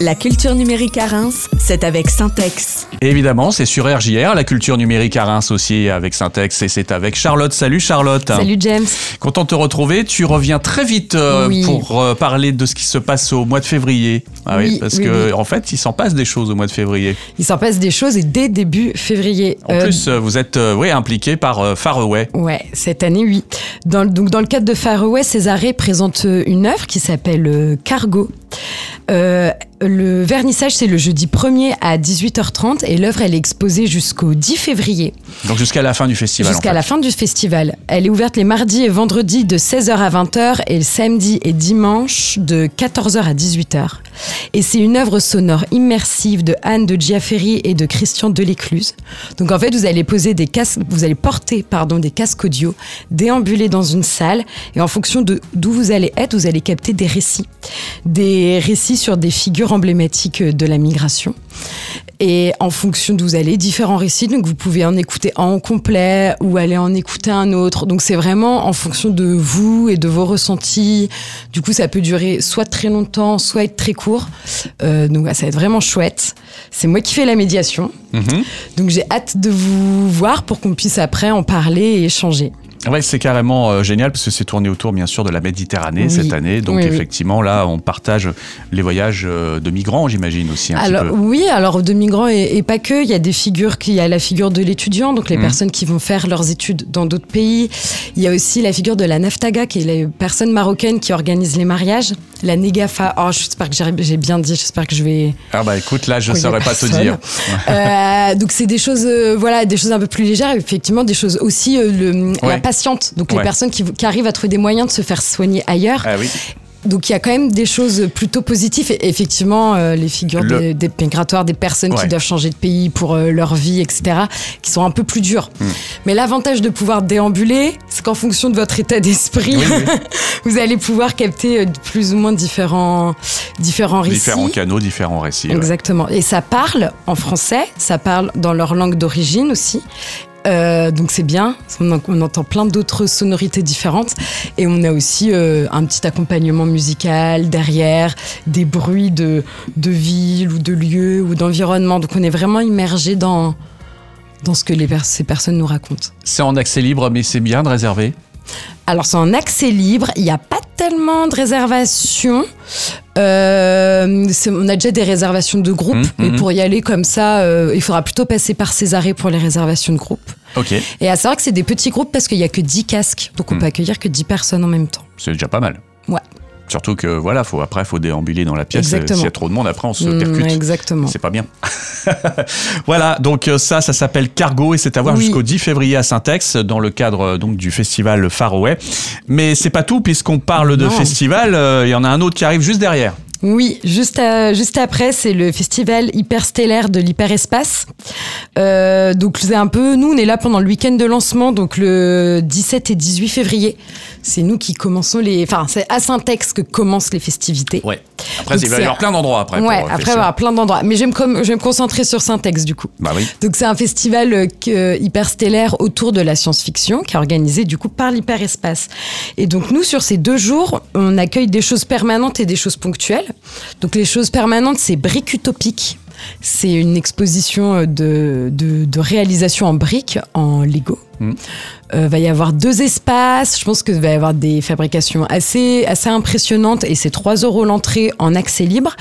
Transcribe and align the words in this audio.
La 0.00 0.14
culture 0.14 0.54
numérique 0.54 0.96
à 0.96 1.06
Reims, 1.06 1.48
c'est 1.58 1.82
avec 1.82 2.08
Syntex. 2.08 2.86
Évidemment, 3.00 3.50
c'est 3.50 3.66
sur 3.66 3.84
RJR, 3.92 4.34
la 4.36 4.44
culture 4.44 4.76
numérique 4.76 5.16
à 5.16 5.24
Reims 5.24 5.50
aussi 5.50 5.88
avec 5.88 6.14
Syntex 6.14 6.62
et 6.62 6.68
c'est 6.68 6.92
avec 6.92 7.16
Charlotte. 7.16 7.52
Salut 7.52 7.80
Charlotte. 7.80 8.28
Salut 8.28 8.56
James. 8.60 8.86
Content 9.18 9.42
de 9.42 9.48
te 9.48 9.54
retrouver. 9.56 10.04
Tu 10.04 10.24
reviens 10.24 10.60
très 10.60 10.84
vite 10.84 11.16
euh, 11.16 11.48
Oui. 11.48 11.64
pour 11.64 12.00
euh, 12.00 12.14
parler 12.14 12.52
de 12.52 12.64
ce 12.64 12.76
qui 12.76 12.84
se 12.84 12.98
passe 12.98 13.32
au 13.32 13.44
mois 13.44 13.58
de 13.58 13.64
février. 13.64 14.22
Ah 14.46 14.58
Oui, 14.58 14.76
parce 14.78 15.00
que 15.00 15.32
en 15.32 15.42
fait, 15.44 15.72
il 15.72 15.76
s'en 15.78 15.92
passe 15.92 16.14
des 16.14 16.24
choses 16.24 16.48
au 16.50 16.54
mois 16.54 16.66
de 16.66 16.72
février. 16.72 17.16
Il 17.40 17.44
s'en 17.44 17.58
passe 17.58 17.80
des 17.80 17.90
choses 17.90 18.16
et 18.16 18.22
dès 18.22 18.48
début 18.48 18.92
février. 18.94 19.58
En 19.64 19.74
Euh, 19.74 19.82
plus, 19.82 20.06
vous 20.08 20.38
êtes 20.38 20.58
oui, 20.76 20.90
impliqué 20.92 21.36
par 21.36 21.76
Faraway. 21.76 22.28
Ouais, 22.34 22.64
cette 22.72 23.02
année, 23.02 23.24
oui. 23.24 23.42
Dans, 23.84 24.04
le- 24.04 24.10
donc, 24.10 24.30
dans 24.30 24.40
le 24.40 24.46
cadre 24.46 24.64
de 24.66 24.74
Faraway, 24.74 25.24
Césarée 25.24 25.72
présente 25.72 26.24
une 26.46 26.66
œuvre 26.66 26.86
qui 26.86 27.00
s'appelle 27.00 27.76
Cargo. 27.82 28.28
Euh, 29.10 29.47
le 29.80 30.24
vernissage, 30.24 30.74
c'est 30.74 30.86
le 30.86 30.96
jeudi 30.96 31.26
1er 31.26 31.74
à 31.80 31.98
18h30 31.98 32.84
et 32.84 32.96
l'œuvre, 32.96 33.22
elle 33.22 33.34
est 33.34 33.38
exposée 33.38 33.86
jusqu'au 33.86 34.34
10 34.34 34.56
février, 34.56 35.14
Donc 35.44 35.56
jusqu'à 35.58 35.82
la 35.82 35.94
fin 35.94 36.08
du 36.08 36.16
festival. 36.16 36.52
jusqu'à 36.52 36.70
en 36.70 36.72
fait. 36.72 36.74
la 36.74 36.82
fin 36.82 36.98
du 36.98 37.10
festival. 37.12 37.76
Elle 37.86 38.06
est 38.06 38.10
ouverte 38.10 38.36
les 38.36 38.44
mardis 38.44 38.82
et 38.82 38.88
vendredis 38.88 39.44
de 39.44 39.56
16h 39.56 39.90
à 39.90 40.10
20h 40.10 40.62
et 40.66 40.78
le 40.78 40.84
samedi 40.84 41.38
et 41.42 41.52
dimanche 41.52 42.38
de 42.38 42.68
14h 42.76 43.18
à 43.18 43.34
18h. 43.34 43.88
Et 44.52 44.62
c'est 44.62 44.78
une 44.78 44.96
œuvre 44.96 45.20
sonore 45.20 45.64
immersive 45.70 46.42
de 46.42 46.56
Anne 46.62 46.86
de 46.86 47.00
Giaferi 47.00 47.60
et 47.62 47.74
de 47.74 47.86
Christian 47.86 48.30
Delécluse. 48.30 48.94
Donc 49.36 49.52
en 49.52 49.58
fait, 49.60 49.72
vous 49.72 49.86
allez 49.86 50.02
poser 50.02 50.34
des 50.34 50.48
casques, 50.48 50.80
vous 50.88 51.04
allez 51.04 51.14
porter 51.14 51.62
pardon 51.62 52.00
des 52.00 52.10
casques 52.10 52.44
audio, 52.44 52.74
déambuler 53.12 53.68
dans 53.68 53.82
une 53.84 54.02
salle 54.02 54.44
et 54.74 54.80
en 54.80 54.88
fonction 54.88 55.22
de 55.22 55.40
d'où 55.54 55.70
vous 55.72 55.92
allez 55.92 56.12
être, 56.16 56.34
vous 56.34 56.46
allez 56.46 56.60
capter 56.60 56.92
des 56.92 57.06
récits, 57.06 57.46
des 58.04 58.58
récits 58.58 58.96
sur 58.96 59.16
des 59.16 59.30
figures 59.30 59.67
emblématiques 59.72 60.42
de 60.42 60.66
la 60.66 60.78
migration. 60.78 61.34
Et 62.20 62.52
en 62.58 62.70
fonction 62.70 63.14
d'où 63.14 63.24
vous 63.24 63.34
allez, 63.36 63.56
différents 63.56 63.96
récits. 63.96 64.26
Donc 64.26 64.44
vous 64.46 64.54
pouvez 64.54 64.84
en 64.84 64.96
écouter 64.96 65.32
un 65.36 65.44
en 65.44 65.60
complet 65.60 66.34
ou 66.40 66.56
aller 66.56 66.76
en 66.76 66.92
écouter 66.92 67.30
un 67.30 67.52
autre. 67.52 67.86
Donc 67.86 68.02
c'est 68.02 68.16
vraiment 68.16 68.66
en 68.66 68.72
fonction 68.72 69.10
de 69.10 69.24
vous 69.24 69.88
et 69.88 69.96
de 69.96 70.08
vos 70.08 70.24
ressentis. 70.24 71.08
Du 71.52 71.62
coup, 71.62 71.72
ça 71.72 71.86
peut 71.86 72.00
durer 72.00 72.40
soit 72.40 72.64
très 72.64 72.88
longtemps, 72.88 73.38
soit 73.38 73.64
être 73.64 73.76
très 73.76 73.92
court. 73.92 74.28
Euh, 74.82 75.06
donc 75.06 75.28
ça 75.28 75.42
va 75.42 75.48
être 75.48 75.54
vraiment 75.54 75.80
chouette. 75.80 76.34
C'est 76.72 76.88
moi 76.88 77.00
qui 77.00 77.14
fais 77.14 77.24
la 77.24 77.36
médiation. 77.36 77.92
Mhm. 78.12 78.42
Donc 78.76 78.90
j'ai 78.90 79.04
hâte 79.10 79.38
de 79.38 79.50
vous 79.50 80.10
voir 80.10 80.42
pour 80.42 80.58
qu'on 80.60 80.74
puisse 80.74 80.98
après 80.98 81.30
en 81.30 81.44
parler 81.44 81.82
et 81.82 82.04
échanger. 82.04 82.52
Ouais, 82.88 83.02
c'est 83.02 83.18
carrément 83.18 83.70
euh, 83.70 83.82
génial 83.82 84.12
parce 84.12 84.24
que 84.24 84.30
c'est 84.30 84.44
tourné 84.44 84.68
autour, 84.68 84.92
bien 84.92 85.06
sûr, 85.06 85.24
de 85.24 85.30
la 85.30 85.40
Méditerranée 85.40 86.04
Oui. 86.04 86.10
cette 86.10 86.32
année. 86.32 86.60
Donc 86.60 86.76
Oui, 86.76 86.82
oui. 86.84 86.94
effectivement, 86.94 87.42
là, 87.42 87.66
on 87.66 87.78
partage 87.80 88.28
les 88.72 88.82
voyages 88.82 89.24
euh, 89.28 89.58
de 89.58 89.70
migrants, 89.70 90.06
j'imagine 90.08 90.50
aussi 90.50 90.72
un 90.74 90.78
Alors 90.78 91.02
petit 91.02 91.10
peu. 91.10 91.16
oui, 91.18 91.44
alors 91.50 91.82
de 91.82 91.92
migrants 91.92 92.28
et, 92.28 92.50
et 92.56 92.62
pas 92.62 92.78
que. 92.78 93.02
Il 93.02 93.08
y 93.10 93.14
a 93.14 93.18
des 93.18 93.32
figures, 93.32 93.78
qui- 93.78 93.90
il 93.90 93.96
y 93.96 94.00
a 94.00 94.06
la 94.08 94.18
figure 94.20 94.50
de 94.50 94.62
l'étudiant, 94.62 95.12
donc 95.12 95.28
les 95.28 95.36
Mhm. 95.36 95.42
personnes 95.42 95.70
qui 95.72 95.84
vont 95.86 95.98
faire 95.98 96.28
leurs 96.28 96.50
études 96.50 96.86
dans 96.90 97.04
d'autres 97.04 97.26
pays. 97.26 97.68
Il 98.16 98.22
y 98.22 98.28
a 98.28 98.32
aussi 98.32 98.62
la 98.62 98.72
figure 98.72 98.96
de 98.96 99.04
la 99.04 99.18
Naftaga, 99.18 99.66
qui 99.66 99.80
est 99.80 99.84
la 100.02 100.08
personne 100.18 100.52
marocaine 100.52 101.00
qui 101.00 101.12
organise 101.12 101.56
les 101.56 101.64
mariages. 101.64 102.12
La 102.42 102.56
Negafa. 102.56 103.14
Oh, 103.18 103.30
j'espère 103.32 103.68
que 103.68 103.74
j'ai 104.02 104.16
bien 104.16 104.38
dit. 104.38 104.54
J'espère 104.54 104.86
que 104.86 104.94
je 104.94 105.02
vais. 105.02 105.34
Ah 105.52 105.62
bah 105.64 105.76
écoute, 105.76 106.06
là, 106.06 106.20
je 106.20 106.32
ne 106.32 106.36
saurais 106.36 106.60
pas 106.60 106.74
te 106.74 106.86
dire. 106.86 107.18
Euh, 107.68 108.34
donc 108.34 108.52
c'est 108.52 108.66
des 108.66 108.78
choses, 108.78 109.04
euh, 109.06 109.36
voilà, 109.38 109.64
des 109.64 109.76
choses 109.76 109.92
un 109.92 109.98
peu 109.98 110.06
plus 110.06 110.24
légères. 110.24 110.54
Effectivement, 110.54 111.04
des 111.04 111.14
choses 111.14 111.38
aussi 111.40 111.78
euh, 111.78 111.90
le, 111.92 112.32
la 112.46 112.58
patiente. 112.58 113.12
Donc 113.16 113.32
les 113.32 113.40
personnes 113.42 113.70
qui, 113.70 113.84
qui 113.84 114.06
arrivent 114.06 114.26
à 114.26 114.32
trouver 114.32 114.48
des 114.48 114.58
moyens 114.58 114.88
de 114.88 114.92
se 114.92 115.02
faire 115.02 115.20
soigner 115.22 115.62
ailleurs. 115.66 116.04
Ah 116.06 116.16
oui. 116.18 116.28
Donc 116.84 117.08
il 117.08 117.12
y 117.12 117.14
a 117.14 117.18
quand 117.18 117.30
même 117.30 117.50
des 117.50 117.66
choses 117.66 118.08
plutôt 118.14 118.40
positives. 118.40 118.90
Et 118.92 119.08
effectivement, 119.08 119.74
euh, 119.74 119.96
les 119.96 120.08
figures 120.08 120.42
Le- 120.42 120.58
des, 120.72 120.74
des 120.74 120.90
migratoires, 121.00 121.44
des 121.44 121.52
personnes 121.54 121.92
Ouais. 121.92 122.02
qui 122.02 122.08
doivent 122.08 122.22
changer 122.22 122.50
de 122.50 122.54
pays 122.54 122.88
pour 122.88 123.14
euh, 123.14 123.30
leur 123.30 123.54
vie, 123.56 123.80
etc., 123.80 124.02
qui 124.62 124.70
sont 124.70 124.84
un 124.84 124.90
peu 124.92 125.02
plus 125.02 125.20
dures. 125.20 125.50
Hmm. 125.60 125.66
Mais 126.06 126.14
l'avantage 126.14 126.60
de 126.62 126.68
pouvoir 126.68 127.02
déambuler, 127.02 127.72
qu'en 128.08 128.14
fonction 128.14 128.48
de 128.48 128.56
votre 128.56 128.80
état 128.80 129.00
d'esprit, 129.00 129.54
Oui, 129.54 129.64
oui. 129.70 129.84
vous 130.50 130.56
allez 130.56 130.78
pouvoir 130.78 131.14
capter 131.14 131.60
euh, 131.60 131.66
plus 131.84 132.14
ou 132.14 132.16
moins 132.16 132.32
différents, 132.32 133.14
différents 133.58 134.00
récits. 134.00 134.14
Différents 134.16 134.48
canaux, 134.48 134.80
différents 134.80 135.18
récits. 135.20 135.48
ouais. 135.48 135.54
Exactement. 135.54 136.08
Et 136.08 136.22
ça 136.22 136.40
parle 136.40 136.90
en 137.06 137.14
français, 137.14 137.64
ça 137.76 137.98
parle 137.98 138.30
dans 138.34 138.54
leur 138.54 138.74
langue 138.74 138.94
d'origine 138.94 139.50
aussi. 139.50 139.82
Euh, 140.46 140.90
donc 140.90 141.10
c'est 141.10 141.22
bien, 141.22 141.54
on, 141.80 141.92
en- 141.92 142.00
on 142.08 142.20
entend 142.22 142.44
plein 142.44 142.64
d'autres 142.64 143.04
sonorités 143.04 143.62
différentes 143.62 144.14
et 144.56 144.66
on 144.66 144.82
a 144.84 144.90
aussi 144.92 145.28
euh, 145.30 145.66
un 145.70 145.84
petit 145.84 146.06
accompagnement 146.06 146.64
musical 146.64 147.50
derrière, 147.50 148.14
des 148.46 148.64
bruits 148.64 149.10
de, 149.10 149.44
de 149.76 149.90
ville 149.90 150.50
ou 150.50 150.58
de 150.58 150.72
lieu 150.72 151.20
ou 151.20 151.34
d'environnement. 151.34 152.00
Donc 152.00 152.12
on 152.16 152.22
est 152.22 152.30
vraiment 152.30 152.60
immergé 152.60 153.16
dans, 153.16 153.54
dans 154.44 154.54
ce 154.54 154.64
que 154.64 154.72
les 154.72 154.86
pers- 154.86 155.04
ces 155.04 155.24
personnes 155.24 155.58
nous 155.58 155.66
racontent. 155.66 156.08
C'est 156.24 156.42
en 156.42 156.56
accès 156.56 156.80
libre, 156.80 157.10
mais 157.10 157.22
c'est 157.22 157.40
bien 157.40 157.62
de 157.62 157.68
réserver. 157.68 158.14
Alors 158.86 159.04
c'est 159.04 159.16
en 159.18 159.34
accès 159.34 159.70
libre, 159.70 160.10
il 160.16 160.22
n'y 160.22 160.30
a 160.30 160.38
pas 160.38 160.60
tellement 160.76 161.26
de 161.26 161.34
réservations. 161.34 162.44
Euh, 163.18 164.26
on 164.46 164.68
a 164.68 164.74
déjà 164.76 164.90
des 164.90 165.02
réservations 165.02 165.58
de 165.58 165.72
groupe, 165.72 165.96
Mhm, 165.96 166.10
mais 166.18 166.28
mhm. 166.30 166.36
pour 166.36 166.52
y 166.52 166.60
aller 166.60 166.80
comme 166.80 167.04
ça, 167.04 167.40
euh, 167.40 167.72
il 167.74 167.82
faudra 167.82 168.02
plutôt 168.02 168.24
passer 168.24 168.54
par 168.54 168.72
Césarée 168.72 169.12
pour 169.12 169.28
les 169.30 169.38
réservations 169.38 169.92
de 169.92 169.98
groupe. 169.98 170.30
Ok, 170.56 170.72
Et 171.00 171.10
à 171.10 171.16
savoir 171.16 171.36
que 171.36 171.42
c'est 171.42 171.52
des 171.52 171.62
petits 171.62 171.90
groupes 171.90 172.10
parce 172.12 172.26
qu'il 172.28 172.38
n'y 172.38 172.44
a 172.44 172.48
que 172.48 172.60
10 172.60 172.84
casques, 172.84 173.32
donc 173.36 173.50
on 173.50 173.54
Mhm. 173.56 173.60
peut 173.60 173.66
accueillir 173.66 173.98
que 173.98 174.08
10 174.08 174.24
personnes 174.24 174.64
en 174.64 174.68
même 174.68 174.88
temps. 174.88 175.02
c'est 175.18 175.32
déjà 175.32 175.48
pas 175.48 175.60
mal. 175.60 175.80
Ouais. 176.08 176.20
Surtout 176.68 176.94
que 176.96 177.06
voilà, 177.06 177.44
faut, 177.44 177.60
après, 177.60 177.80
il 177.82 177.86
faut 177.86 177.98
déambuler 177.98 178.44
dans 178.44 178.54
la 178.54 178.64
pièce. 178.64 178.86
Exactement. 178.86 179.16
S'il 179.16 179.24
y 179.24 179.28
a 179.28 179.30
trop 179.30 179.48
de 179.48 179.54
monde, 179.54 179.66
après, 179.66 179.88
on 179.88 179.92
se 179.94 180.04
Mm, 180.08 180.18
percute. 180.18 180.46
exactement. 180.52 181.06
C'est 181.06 181.18
pas 181.18 181.30
bien. 181.30 181.44
voilà, 182.86 183.18
donc 183.20 183.48
euh, 183.48 183.58
ça, 183.58 183.80
ça 183.80 183.92
s'appelle 183.92 184.30
Cargo 184.30 184.74
et 184.74 184.78
c'est 184.78 184.96
à 184.96 185.02
voir 185.02 185.14
Oui. 185.16 185.24
jusqu'au 185.24 185.42
10 185.42 185.58
février 185.58 185.96
à 185.96 186.02
Saint-Ex 186.02 186.56
dans 186.56 186.80
le 186.80 186.90
cadre 186.90 187.20
euh, 187.22 187.38
donc 187.38 187.56
du 187.56 187.70
festival 187.70 188.28
Faroé. 188.30 188.76
Mais 189.26 189.54
c'est 189.54 189.70
pas 189.70 189.82
tout 189.82 190.00
puisqu'on 190.00 190.38
parle 190.38 190.76
de 190.76 190.88
festival, 190.88 191.54
euh, 191.54 191.84
il 191.86 191.90
y 191.90 191.94
en 191.94 192.04
a 192.04 192.08
un 192.08 192.20
autre 192.20 192.36
qui 192.36 192.44
arrive 192.44 192.60
juste 192.60 192.80
derrière. 192.80 193.14
Oui, 193.42 193.78
juste, 193.84 194.18
à- 194.18 194.52
juste 194.52 194.78
après, 194.78 195.12
c'est 195.12 195.32
le 195.32 195.52
festival 195.52 196.10
hyperstellaire 196.14 196.88
de 196.88 196.98
l'hyperespace. 197.00 197.86
Euh, 198.58 199.14
donc 199.14 199.38
c'est 199.38 199.54
un 199.54 199.68
peu, 199.68 199.94
nous 199.94 200.12
on 200.12 200.16
est 200.16 200.24
là 200.24 200.36
pendant 200.38 200.58
le 200.60 200.66
week-end 200.66 200.92
de 200.92 201.04
lancement, 201.04 201.52
donc 201.52 201.76
le 201.76 202.40
17 202.42 202.90
et 202.90 202.94
18 202.96 203.28
février. 203.28 203.76
C'est 204.22 204.42
nous 204.42 204.58
qui 204.58 204.74
commençons 204.74 205.18
les, 205.20 205.42
enfin 205.44 205.66
c'est 205.68 205.86
à 205.88 206.00
Saint-Ex 206.00 206.52
que 206.52 206.62
commencent 206.62 207.12
les 207.12 207.20
festivités. 207.20 207.80
Ouais. 207.84 208.00
Après, 208.40 208.56
Donc 208.56 208.64
il 208.64 208.70
va 208.70 208.78
y 208.78 208.82
avoir 208.82 208.98
plein 208.98 209.12
d'endroits 209.12 209.40
après. 209.40 209.58
pour, 209.58 209.68
ouais, 209.68 209.76
euh, 209.76 209.80
après 209.84 209.96
festival. 209.98 210.18
avoir 210.18 210.34
plein 210.34 210.52
d'endroits. 210.52 210.82
Mais 210.82 210.96
je 210.96 211.00
vais, 211.00 211.06
me 211.06 211.12
com- 211.12 211.38
je 211.38 211.48
vais 211.48 211.54
me 211.54 211.60
concentrer 211.60 212.02
sur 212.04 212.20
Saint-Ex 212.20 212.64
du 212.64 212.74
coup. 212.74 212.88
Bah 212.98 213.12
oui. 213.14 213.24
Donc 213.40 213.54
c'est 213.54 213.64
un 213.64 213.74
festival 213.76 214.48
euh, 214.68 214.96
hyperstellaire 215.00 215.80
autour 215.80 216.12
de 216.12 216.20
la 216.20 216.34
science-fiction 216.34 217.02
qui 217.02 217.14
est 217.14 217.18
organisé 217.18 217.64
du 217.64 217.78
coup 217.78 217.88
par 217.88 218.10
l'hyperespace. 218.10 218.88
Et 219.36 219.46
donc 219.46 219.70
nous 219.70 219.84
sur 219.84 220.02
ces 220.02 220.16
deux 220.16 220.36
jours, 220.36 220.80
on 220.94 221.16
accueille 221.18 221.46
des 221.46 221.62
choses 221.62 221.84
permanentes 221.84 222.40
et 222.40 222.46
des 222.46 222.56
choses 222.56 222.76
ponctuelles. 222.76 223.26
Donc 223.80 223.94
les 223.94 224.04
choses 224.04 224.30
permanentes, 224.30 224.78
c'est 224.78 224.96
Briques 224.96 225.34
Utopiques. 225.34 225.98
C'est 226.40 226.72
une 226.72 226.96
exposition 226.96 227.74
euh, 227.74 227.86
de, 227.86 228.48
de, 228.52 228.84
de 228.84 229.00
réalisation 229.00 229.66
en 229.66 229.74
briques, 229.74 230.18
en 230.34 230.62
Lego. 230.62 230.98
Euh, 231.94 232.06
va 232.08 232.18
y 232.18 232.28
avoir 232.28 232.52
deux 232.52 232.80
espaces. 232.82 233.58
Je 233.58 233.64
pense 233.64 233.82
que 233.82 233.90
va 233.92 234.08
y 234.10 234.12
avoir 234.14 234.34
des 234.34 234.60
fabrications 234.60 235.24
assez, 235.26 235.84
assez 235.86 236.08
impressionnantes 236.08 236.84
et 236.84 236.94
c'est 236.94 237.10
3 237.10 237.36
euros 237.36 237.64
l'entrée 237.64 238.12
en 238.20 238.34
accès 238.36 238.64
libre. 238.64 238.94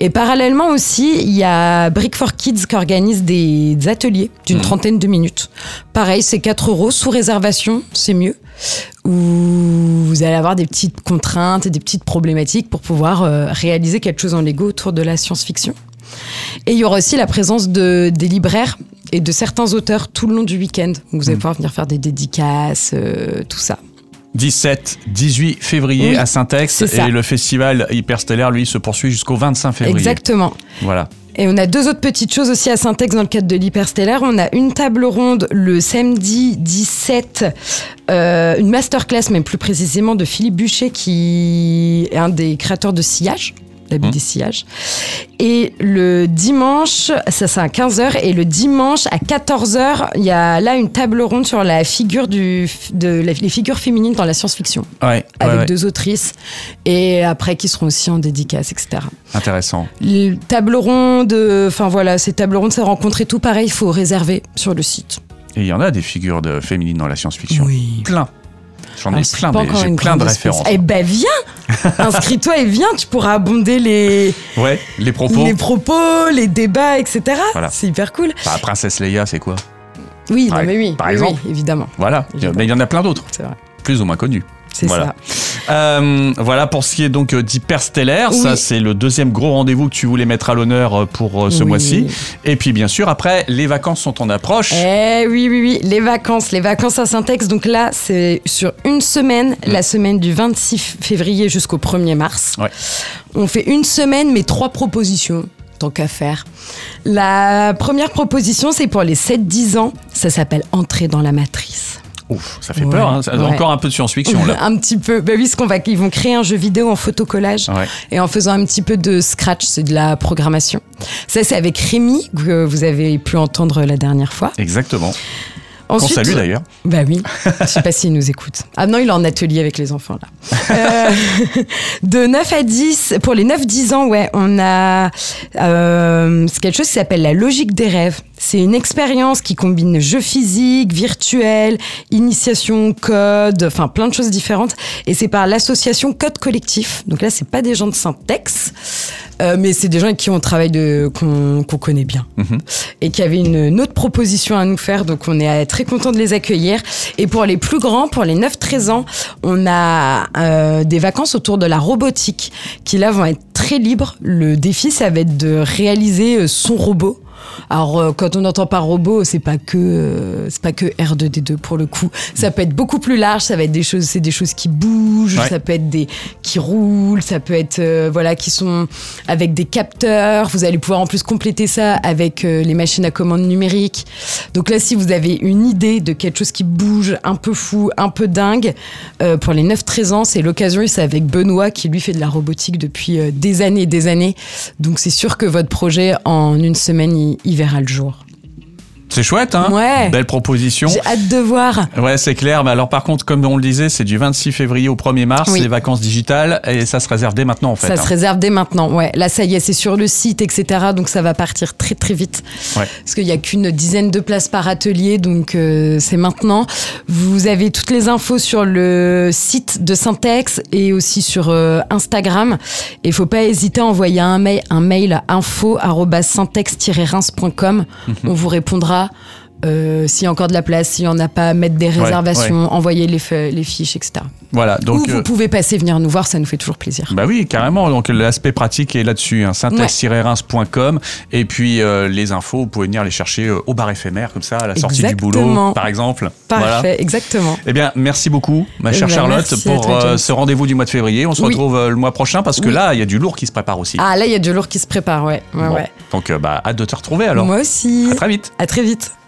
Et 0.00 0.08
parallèlement 0.10 0.68
aussi, 0.68 1.16
il 1.20 1.30
y 1.32 1.42
a 1.44 1.90
Brick 1.90 2.14
for 2.16 2.34
Kids 2.36 2.66
qui 2.68 2.76
organise 2.76 3.22
des, 3.24 3.74
des 3.76 3.88
ateliers 3.88 4.30
d'une 4.46 4.58
Mhm. 4.58 4.62
trentaine 4.62 4.98
de 5.00 5.06
minutes. 5.08 5.50
Pareil, 5.92 6.22
c'est 6.22 6.38
4 6.40 6.70
euros 6.70 6.90
sous 6.92 7.10
réservation, 7.10 7.82
c'est 7.92 8.14
mieux. 8.14 8.36
Où 9.04 9.10
vous 10.14 10.22
allez 10.22 10.34
avoir 10.34 10.54
des 10.56 10.66
petites 10.66 11.00
contraintes 11.00 11.66
et 11.66 11.70
des 11.70 11.80
petites 11.80 12.04
problématiques 12.04 12.70
pour 12.70 12.80
pouvoir 12.80 13.22
euh, 13.22 13.46
réaliser 13.50 14.00
quelque 14.00 14.20
chose 14.20 14.34
en 14.34 14.42
Lego 14.42 14.68
autour 14.68 14.92
de 14.92 15.02
la 15.02 15.16
science-fiction. 15.16 15.74
Et 16.66 16.72
il 16.72 16.78
y 16.78 16.84
aura 16.84 16.98
aussi 16.98 17.16
la 17.16 17.26
présence 17.26 17.68
de, 17.68 18.10
des 18.14 18.28
libraires 18.28 18.78
et 19.12 19.20
de 19.20 19.32
certains 19.32 19.72
auteurs 19.74 20.08
tout 20.08 20.26
le 20.26 20.36
long 20.36 20.44
du 20.44 20.56
week-end. 20.58 20.92
Vous 21.12 21.22
allez 21.28 21.32
Mhm. 21.36 21.38
pouvoir 21.40 21.54
venir 21.54 21.72
faire 21.72 21.86
des 21.86 21.98
dédicaces, 21.98 22.92
euh, 22.94 23.42
tout 23.48 23.58
ça. 23.58 23.78
17, 24.34 24.98
18 25.08 25.58
février 25.62 26.10
Oui, 26.10 26.16
à 26.16 26.26
Saint-Ex 26.26 26.82
et 26.82 27.08
le 27.08 27.22
festival 27.22 27.86
hyperstellaire, 27.90 28.50
lui, 28.50 28.66
se 28.66 28.78
poursuit 28.78 29.10
jusqu'au 29.10 29.36
25 29.36 29.72
février. 29.72 29.96
Exactement. 29.96 30.52
Voilà. 30.82 31.08
Et 31.36 31.48
on 31.48 31.56
a 31.56 31.66
deux 31.66 31.88
autres 31.88 32.00
petites 32.00 32.32
choses 32.32 32.48
aussi 32.48 32.70
à 32.70 32.76
Saint-Ex 32.76 33.14
dans 33.14 33.22
le 33.22 33.28
cadre 33.28 33.48
de 33.48 33.56
l'hyperstellaire. 33.56 34.20
On 34.22 34.38
a 34.38 34.54
une 34.54 34.72
table 34.72 35.04
ronde 35.04 35.48
le 35.50 35.80
samedi 35.80 36.56
17, 36.56 37.44
euh, 38.10 38.56
une 38.56 38.70
masterclass 38.70 39.30
même 39.30 39.42
plus 39.42 39.58
précisément 39.58 40.14
de 40.14 40.24
Philippe 40.24 40.54
Bûcher 40.54 40.90
qui 40.90 42.08
est 42.12 42.16
un 42.16 42.28
des 42.28 42.56
créateurs 42.56 42.92
de 42.92 43.02
Sillage. 43.02 43.54
L'habit 43.90 44.08
Mmh. 44.08 44.10
des 44.10 44.18
sillages. 44.18 44.66
Et 45.38 45.74
le 45.80 46.26
dimanche, 46.26 47.10
ça 47.28 47.46
c'est 47.48 47.60
à 47.60 47.68
15h, 47.68 48.18
et 48.22 48.32
le 48.32 48.44
dimanche 48.44 49.06
à 49.10 49.18
14h, 49.18 50.10
il 50.16 50.22
y 50.24 50.30
a 50.30 50.60
là 50.60 50.74
une 50.76 50.90
table 50.90 51.20
ronde 51.22 51.46
sur 51.46 51.64
la 51.64 51.84
figure 51.84 52.28
du, 52.28 52.68
de 52.92 53.08
la- 53.24 53.32
les 53.32 53.48
figures 53.48 53.78
féminines 53.78 54.14
dans 54.14 54.24
la 54.24 54.34
science-fiction, 54.34 54.84
Ouais, 55.02 55.24
avec 55.40 55.60
ouais. 55.60 55.66
deux 55.66 55.84
autrices, 55.84 56.32
et 56.84 57.24
après 57.24 57.56
qui 57.56 57.68
seront 57.68 57.86
aussi 57.86 58.10
en 58.10 58.18
dédicace, 58.18 58.72
etc. 58.72 59.02
Intéressant. 59.34 59.86
Les 60.00 60.38
tables 60.48 60.76
rondes, 60.76 61.32
euh, 61.32 61.68
enfin 61.68 61.88
voilà, 61.88 62.18
ces 62.18 62.32
tables 62.32 62.56
rondes, 62.56 62.72
ces 62.72 62.82
rencontres 62.82 63.20
et 63.20 63.26
tout, 63.26 63.38
pareil, 63.40 63.66
il 63.66 63.72
faut 63.72 63.90
réserver 63.90 64.42
sur 64.56 64.74
le 64.74 64.82
site. 64.82 65.20
Et 65.56 65.60
il 65.60 65.66
y 65.66 65.72
en 65.72 65.80
a 65.80 65.90
des 65.90 66.02
figures 66.02 66.42
de 66.42 66.60
féminines 66.60 66.96
dans 66.96 67.06
la 67.06 67.16
science-fiction. 67.16 67.64
Oui. 67.64 68.02
Plein. 68.04 68.28
J'en 69.02 69.14
ai 69.14 69.24
c'est 69.24 69.36
plein, 69.38 69.52
j'ai 69.82 69.94
plein 69.96 70.16
de 70.16 70.24
références. 70.24 70.60
espèce. 70.60 70.74
Eh 70.74 70.78
ben 70.78 71.04
viens 71.04 71.28
Inscris-toi 71.98 72.58
et 72.58 72.64
viens, 72.64 72.88
tu 72.96 73.06
pourras 73.06 73.32
abonder 73.34 73.78
les, 73.78 74.34
Ouais, 74.56 74.78
les 74.98 75.12
propos. 75.12 75.44
les 75.44 75.54
propos, 75.54 76.28
les 76.32 76.46
débats, 76.46 76.98
etc. 76.98 77.22
Voilà. 77.52 77.70
C'est 77.70 77.86
hyper 77.88 78.12
cool. 78.12 78.32
Bah, 78.44 78.58
Princesse 78.60 79.00
Leia, 79.00 79.26
c'est 79.26 79.38
quoi? 79.38 79.56
Oui, 80.30 80.48
Par- 80.48 80.60
non, 80.60 80.64
mais 80.66 80.76
oui, 80.76 80.94
par 80.96 81.08
exemple. 81.10 81.40
oui, 81.44 81.50
évidemment, 81.50 81.88
Voilà. 81.98 82.26
Évidemment. 82.34 82.54
Mais 82.56 82.64
il 82.64 82.70
y 82.70 82.72
en 82.72 82.80
a 82.80 82.86
plein 82.86 83.02
d'autres, 83.02 83.24
c'est 83.30 83.42
vrai. 83.42 83.54
plus 83.82 84.00
ou 84.00 84.04
moins 84.04 84.16
connus. 84.16 84.42
C'est 84.72 84.86
Voilà. 84.86 85.06
ça. 85.06 85.14
Euh, 85.70 86.32
voilà 86.36 86.66
pour 86.66 86.84
ce 86.84 86.94
qui 86.96 87.04
est 87.04 87.08
donc 87.08 87.32
euh, 87.32 87.42
d'Hyperstellaire. 87.42 88.30
Oui. 88.32 88.38
Ça, 88.38 88.56
c'est 88.56 88.80
le 88.80 88.94
deuxième 88.94 89.30
gros 89.32 89.52
rendez-vous 89.52 89.88
que 89.88 89.94
tu 89.94 90.06
voulais 90.06 90.26
mettre 90.26 90.50
à 90.50 90.54
l'honneur 90.54 90.94
euh, 91.02 91.06
pour 91.06 91.50
ce 91.50 91.62
Oui. 91.62 91.68
mois-ci. 91.68 92.06
Et 92.44 92.56
puis, 92.56 92.72
bien 92.72 92.88
sûr, 92.88 93.08
après, 93.08 93.44
les 93.48 93.66
vacances 93.66 94.00
sont 94.00 94.20
en 94.22 94.28
approche. 94.30 94.72
Eh 94.74 95.26
oui, 95.28 95.48
oui, 95.48 95.60
oui, 95.62 95.78
les 95.82 96.00
vacances, 96.00 96.52
les 96.52 96.60
vacances 96.60 96.98
à 96.98 97.06
Syntex. 97.06 97.48
Donc 97.48 97.64
là, 97.64 97.90
c'est 97.92 98.42
sur 98.44 98.72
une 98.84 99.00
semaine, 99.00 99.56
la 99.66 99.82
semaine 99.82 100.18
du 100.18 100.32
26 100.32 100.96
février 101.00 101.48
jusqu'au 101.48 101.78
1er 101.78 102.14
mars. 102.14 102.56
Ouais. 102.58 102.70
On 103.34 103.46
fait 103.46 103.62
une 103.64 103.84
semaine, 103.84 104.32
mais 104.32 104.42
trois 104.42 104.68
propositions. 104.70 105.44
Tant 105.80 105.90
qu'à 105.90 106.06
faire. 106.06 106.44
La 107.04 107.74
première 107.76 108.10
proposition, 108.10 108.70
c'est 108.70 108.86
pour 108.86 109.02
les 109.02 109.16
7-10 109.16 109.76
ans. 109.76 109.92
Ça 110.12 110.30
s'appelle 110.30 110.62
Entrer 110.70 111.08
dans 111.08 111.20
la 111.20 111.32
matrice. 111.32 111.83
Ouf, 112.30 112.58
ça 112.62 112.72
fait 112.72 112.84
Ouais, 112.84 112.90
peur. 112.90 113.08
hein. 113.08 113.22
Ça- 113.22 113.36
ouais. 113.36 113.42
Encore 113.44 113.70
un 113.70 113.76
peu 113.76 113.88
de 113.88 113.92
science-fiction, 113.92 114.46
là. 114.46 114.56
un 114.62 114.76
petit 114.76 114.96
peu. 114.96 115.20
Bah 115.20 115.34
oui, 115.36 115.46
ce 115.46 115.56
qu'on 115.56 115.66
va, 115.66 115.76
ils 115.86 115.98
vont 115.98 116.08
créer 116.10 116.34
un 116.34 116.42
jeu 116.42 116.56
vidéo 116.56 116.90
en 116.90 116.96
photocollage 116.96 117.68
Ouais. 117.68 117.86
et 118.10 118.18
en 118.20 118.28
faisant 118.28 118.52
un 118.52 118.64
petit 118.64 118.80
peu 118.82 118.96
de 118.96 119.20
scratch, 119.20 119.64
c'est 119.64 119.82
de 119.82 119.92
la 119.92 120.16
programmation. 120.16 120.80
Ça, 121.28 121.44
c'est 121.44 121.54
avec 121.56 121.76
Rémi 121.78 122.30
que 122.36 122.64
vous 122.64 122.82
avez 122.84 123.18
pu 123.18 123.36
entendre 123.36 123.84
la 123.84 123.96
dernière 123.98 124.32
fois. 124.32 124.52
Exactement. 124.58 125.12
Qu'on 125.86 125.96
Ensuite, 125.96 126.14
salue 126.14 126.34
d'ailleurs. 126.34 126.62
Bah 126.86 127.00
oui, 127.06 127.22
je 127.60 127.66
sais 127.66 127.82
pas 127.82 127.92
s'il 127.92 128.14
nous 128.14 128.30
écoute. 128.30 128.62
Ah 128.74 128.86
non, 128.86 128.96
il 128.96 129.08
est 129.08 129.12
en 129.12 129.22
atelier 129.22 129.60
avec 129.60 129.76
les 129.76 129.92
enfants 129.92 130.18
là. 130.22 130.28
Euh, 130.70 131.10
de 132.02 132.26
9 132.26 132.52
à 132.54 132.62
10, 132.62 133.14
pour 133.22 133.34
les 133.34 133.44
9-10 133.44 133.92
ans, 133.92 134.06
ouais, 134.06 134.30
on 134.32 134.58
a 134.58 135.10
euh, 135.60 136.46
c'est 136.50 136.60
quelque 136.60 136.76
chose 136.76 136.86
qui 136.86 136.94
s'appelle 136.94 137.20
la 137.22 137.34
logique 137.34 137.74
des 137.74 137.88
rêves. 137.88 138.20
C'est 138.36 138.58
une 138.58 138.74
expérience 138.74 139.40
qui 139.40 139.54
combine 139.54 140.00
jeux 140.00 140.20
physiques, 140.20 140.92
virtuels, 140.92 141.78
initiation, 142.10 142.92
code, 142.92 143.62
enfin 143.62 143.88
plein 143.88 144.08
de 144.08 144.14
choses 144.14 144.30
différentes. 144.30 144.74
Et 145.06 145.14
c'est 145.14 145.28
par 145.28 145.46
l'association 145.46 146.12
Code 146.12 146.38
Collectif. 146.38 147.04
Donc 147.06 147.22
là, 147.22 147.30
c'est 147.30 147.46
pas 147.48 147.62
des 147.62 147.74
gens 147.74 147.86
de 147.86 147.94
Syntex, 147.94 148.72
euh, 149.40 149.56
mais 149.58 149.72
c'est 149.72 149.88
des 149.88 149.98
gens 150.00 150.06
avec 150.06 150.18
qui 150.18 150.30
on 150.30 150.40
travaille 150.40 150.70
de 150.70 151.10
qu'on 151.14 151.62
qu'on 151.62 151.78
connaît 151.78 152.04
bien 152.04 152.26
Mhm. 152.36 152.58
et 153.00 153.10
qui 153.10 153.22
avaient 153.22 153.38
une, 153.38 153.56
une 153.56 153.80
autre 153.80 153.92
proposition 153.94 154.56
à 154.56 154.64
nous 154.64 154.76
faire. 154.76 155.04
Donc 155.04 155.22
on 155.28 155.38
est 155.40 155.66
très 155.66 155.84
content 155.84 156.12
de 156.12 156.18
les 156.18 156.32
accueillir. 156.32 156.80
Et 157.18 157.26
pour 157.26 157.44
les 157.46 157.56
plus 157.56 157.78
grands, 157.78 158.08
pour 158.08 158.24
les 158.24 158.34
9-13 158.34 158.90
ans, 158.90 159.04
on 159.42 159.66
a 159.66 160.26
euh, 160.36 160.84
des 160.84 160.98
vacances 160.98 161.34
autour 161.34 161.56
de 161.58 161.66
la 161.66 161.78
robotique 161.78 162.52
qui 162.84 162.98
là 162.98 163.10
vont 163.10 163.24
être 163.24 163.40
très 163.54 163.78
libres. 163.78 164.16
Le 164.20 164.56
défi, 164.56 164.90
ça 164.90 165.08
va 165.10 165.20
être 165.20 165.36
de 165.36 165.56
réaliser 165.64 166.36
euh, 166.40 166.46
son 166.46 166.76
robot. 166.76 167.20
Alors 167.70 167.98
euh, 167.98 168.12
quand 168.12 168.36
on 168.36 168.44
entend 168.44 168.66
par 168.66 168.84
robot, 168.84 169.24
c'est 169.24 169.38
pas 169.38 169.58
que 169.58 169.78
euh, 169.78 170.50
c'est 170.50 170.62
pas 170.62 170.72
que 170.72 170.86
R2D2 170.86 171.56
pour 171.56 171.76
le 171.76 171.86
coup. 171.86 172.10
Ça 172.34 172.50
peut 172.50 172.62
être 172.62 172.74
beaucoup 172.74 172.98
plus 172.98 173.16
large. 173.16 173.42
Ça 173.42 173.56
va 173.56 173.64
être 173.64 173.72
des 173.72 173.82
choses, 173.82 174.04
c'est 174.04 174.20
des 174.20 174.30
choses 174.30 174.54
qui 174.54 174.68
bougent. 174.68 175.38
Ouais. 175.38 175.48
Ça 175.48 175.60
peut 175.60 175.72
être 175.72 175.88
des 175.88 176.08
qui 176.42 176.58
roulent. 176.58 177.22
Ça 177.22 177.40
peut 177.40 177.54
être 177.54 177.78
euh, 177.78 178.10
voilà 178.12 178.34
qui 178.34 178.50
sont 178.50 178.86
avec 179.28 179.54
des 179.54 179.64
capteurs. 179.64 180.48
Vous 180.48 180.64
allez 180.64 180.78
pouvoir 180.78 181.00
en 181.00 181.06
plus 181.06 181.22
compléter 181.22 181.66
ça 181.66 181.94
avec 181.96 182.44
euh, 182.44 182.62
les 182.62 182.74
machines 182.74 183.04
à 183.04 183.10
commande 183.10 183.42
numériques. 183.42 184.06
Donc 184.52 184.70
là, 184.70 184.78
si 184.78 184.94
vous 184.94 185.12
avez 185.12 185.34
une 185.34 185.66
idée 185.66 186.00
de 186.00 186.12
quelque 186.12 186.38
chose 186.38 186.52
qui 186.52 186.64
bouge, 186.64 187.16
un 187.24 187.36
peu 187.36 187.54
fou, 187.54 187.90
un 187.96 188.08
peu 188.08 188.28
dingue, 188.28 188.74
euh, 189.22 189.36
pour 189.36 189.52
les 189.52 189.62
9-13 189.62 190.12
ans, 190.12 190.24
c'est 190.24 190.42
l'occasion. 190.42 190.82
C'est 190.86 191.02
avec 191.02 191.26
Benoît 191.26 191.70
qui 191.70 191.88
lui 191.88 192.00
fait 192.00 192.12
de 192.12 192.20
la 192.20 192.28
robotique 192.28 192.78
depuis 192.78 193.32
des 193.32 193.62
années 193.62 193.82
et 193.82 193.86
des 193.86 194.06
années. 194.06 194.34
Donc 194.80 194.98
c'est 194.98 195.10
sûr 195.10 195.36
que 195.36 195.46
votre 195.46 195.68
projet 195.68 196.14
en 196.24 196.58
une 196.58 196.74
semaine, 196.74 197.16
il, 197.16 197.33
il 197.44 197.56
verra 197.56 197.80
le 197.80 197.86
jour. 197.86 198.23
C'est 199.14 199.22
chouette, 199.22 199.54
hein 199.54 199.68
Ouais. 199.70 200.08
Belle 200.10 200.24
proposition. 200.24 200.88
J'ai 200.88 201.00
hâte 201.06 201.28
de 201.28 201.36
voir. 201.36 201.86
Ouais, 201.96 202.18
c'est 202.18 202.34
clair. 202.34 202.64
Mais 202.64 202.72
alors, 202.72 202.88
par 202.88 203.04
contre, 203.04 203.24
comme 203.24 203.44
on 203.44 203.56
le 203.56 203.62
disait, 203.62 203.88
c'est 203.88 204.02
du 204.02 204.18
26 204.18 204.50
février 204.50 204.88
au 204.88 204.96
1er 204.96 205.24
mars, 205.24 205.50
Oui. 205.52 205.60
les 205.60 205.68
vacances 205.68 206.00
digitales, 206.00 206.60
et 206.66 206.84
ça 206.84 206.98
se 206.98 207.08
réserve 207.08 207.32
dès 207.34 207.44
maintenant, 207.44 207.70
en 207.70 207.76
fait. 207.76 207.86
Ça 207.86 207.92
hein. 207.92 207.96
se 207.96 208.08
réserve 208.08 208.40
dès 208.40 208.50
maintenant. 208.50 208.90
Ouais, 208.90 209.12
là, 209.14 209.28
ça 209.28 209.44
y 209.44 209.54
est, 209.54 209.60
c'est 209.60 209.72
sur 209.72 209.96
le 209.96 210.08
site, 210.08 210.42
etc. 210.42 210.86
Donc 210.96 211.08
ça 211.08 211.22
va 211.22 211.32
partir 211.32 211.76
très 211.76 211.94
très 211.94 212.14
vite. 212.14 212.42
Ouais. 212.76 212.88
Parce 213.04 213.14
qu'il 213.14 213.24
n'y 213.24 213.30
a 213.30 213.36
qu'une 213.36 213.70
dizaine 213.70 214.10
de 214.10 214.18
places 214.18 214.48
par 214.48 214.66
atelier, 214.66 215.18
donc 215.18 215.54
euh, 215.54 215.98
c'est 216.00 216.16
maintenant. 216.16 216.66
Vous 217.06 217.46
avez 217.46 217.70
toutes 217.70 217.90
les 217.90 218.08
infos 218.08 218.38
sur 218.38 218.64
le 218.64 219.30
site 219.32 219.84
de 219.84 219.94
Syntex 219.94 220.60
et 220.72 220.92
aussi 220.92 221.22
sur 221.22 221.50
euh, 221.50 221.82
Instagram. 221.90 222.58
Et 223.04 223.08
il 223.08 223.12
faut 223.12 223.26
pas 223.26 223.44
hésiter 223.44 223.80
à 223.80 223.84
envoyer 223.84 224.18
un 224.20 224.38
mail, 224.38 224.62
un 224.70 224.80
mail 224.80 225.22
à 225.28 225.36
info-syntex-reims.com. 225.36 227.84
Mhm. 228.08 228.14
On 228.24 228.34
vous 228.34 228.48
répondra. 228.48 229.03
Euh, 229.64 230.06
s'il 230.06 230.24
y 230.24 230.26
a 230.26 230.30
encore 230.30 230.48
de 230.48 230.52
la 230.52 230.62
place, 230.62 230.88
s'il 230.90 231.04
n'y 231.04 231.08
en 231.08 231.18
a 231.18 231.28
pas, 231.28 231.54
mettre 231.54 231.76
des 231.76 231.88
réservations, 231.88 232.70
envoyer 232.72 233.06
les, 233.06 233.18
fiches, 233.18 233.96
etc. 233.96 234.24
Voilà, 234.52 234.78
donc. 234.78 235.00
Ou 235.00 235.10
vous 235.10 235.16
euh, 235.18 235.22
pouvez 235.22 235.48
passer 235.48 235.78
venir 235.78 235.98
nous 236.00 236.08
voir, 236.10 236.26
ça 236.26 236.38
nous 236.38 236.44
fait 236.44 236.58
toujours 236.58 236.76
plaisir. 236.76 237.10
Bah 237.14 237.24
oui, 237.26 237.46
carrément. 237.46 237.88
Donc 237.88 238.08
l'aspect 238.08 238.52
pratique 238.52 238.94
est 238.94 239.04
là-dessus. 239.04 239.44
Hein. 239.44 239.54
syntaxe-reims.com. 239.54 241.00
Et 241.32 241.44
puis 241.44 241.80
euh, 241.80 242.08
les 242.08 242.32
infos, 242.32 242.58
vous 242.58 242.66
pouvez 242.66 242.86
venir 242.86 243.04
les 243.04 243.10
chercher 243.10 243.50
au 243.50 243.74
bar 243.74 243.90
éphémère, 243.90 244.32
comme 244.32 244.42
ça, 244.42 244.58
à 244.58 244.66
la 244.66 244.76
sortie 244.76 245.02
du 245.02 245.16
boulot, 245.16 245.72
par 245.72 245.86
exemple. 245.86 246.30
Parfait, 246.48 246.66
Voilà. 246.66 247.00
exactement. 247.00 247.58
Eh 247.66 247.72
bien, 247.72 247.90
merci 247.94 248.28
beaucoup, 248.28 248.66
ma 248.80 248.90
Eh 248.90 248.94
chère 248.94 249.08
ben, 249.08 249.14
Charlotte, 249.14 249.54
pour 249.64 250.18
ce 250.18 250.32
rendez-vous 250.32 250.66
du 250.66 250.74
mois 250.74 250.84
de 250.84 250.90
février. 250.90 251.26
On 251.26 251.34
se 251.34 251.42
Oui. 251.42 251.48
retrouve 251.48 251.88
le 251.88 251.96
mois 251.96 252.12
prochain 252.12 252.42
parce 252.42 252.60
que 252.60 252.68
Oui. 252.68 252.74
là, 252.74 252.92
il 252.92 252.98
y 252.98 253.02
a 253.02 253.06
du 253.06 253.18
lourd 253.18 253.36
qui 253.36 253.46
se 253.46 253.52
prépare 253.52 253.78
aussi. 253.78 253.96
Ah 253.98 254.16
là, 254.16 254.26
il 254.26 254.32
y 254.32 254.36
a 254.36 254.38
du 254.38 254.52
lourd 254.52 254.68
qui 254.68 254.78
se 254.78 254.86
prépare, 254.86 255.24
ouais. 255.24 255.42
ouais, 255.54 255.68
Bon. 255.68 255.74
ouais. 255.74 255.90
Donc, 256.12 256.30
bah, 256.32 256.60
hâte 256.64 256.76
de 256.76 256.84
te 256.84 256.94
retrouver 256.94 257.26
alors. 257.26 257.46
Moi 257.46 257.60
aussi. 257.60 258.08
À 258.12 258.14
très 258.14 258.28
vite. 258.28 258.52
À 258.58 258.66
très 258.66 258.82
vite. 258.94 259.23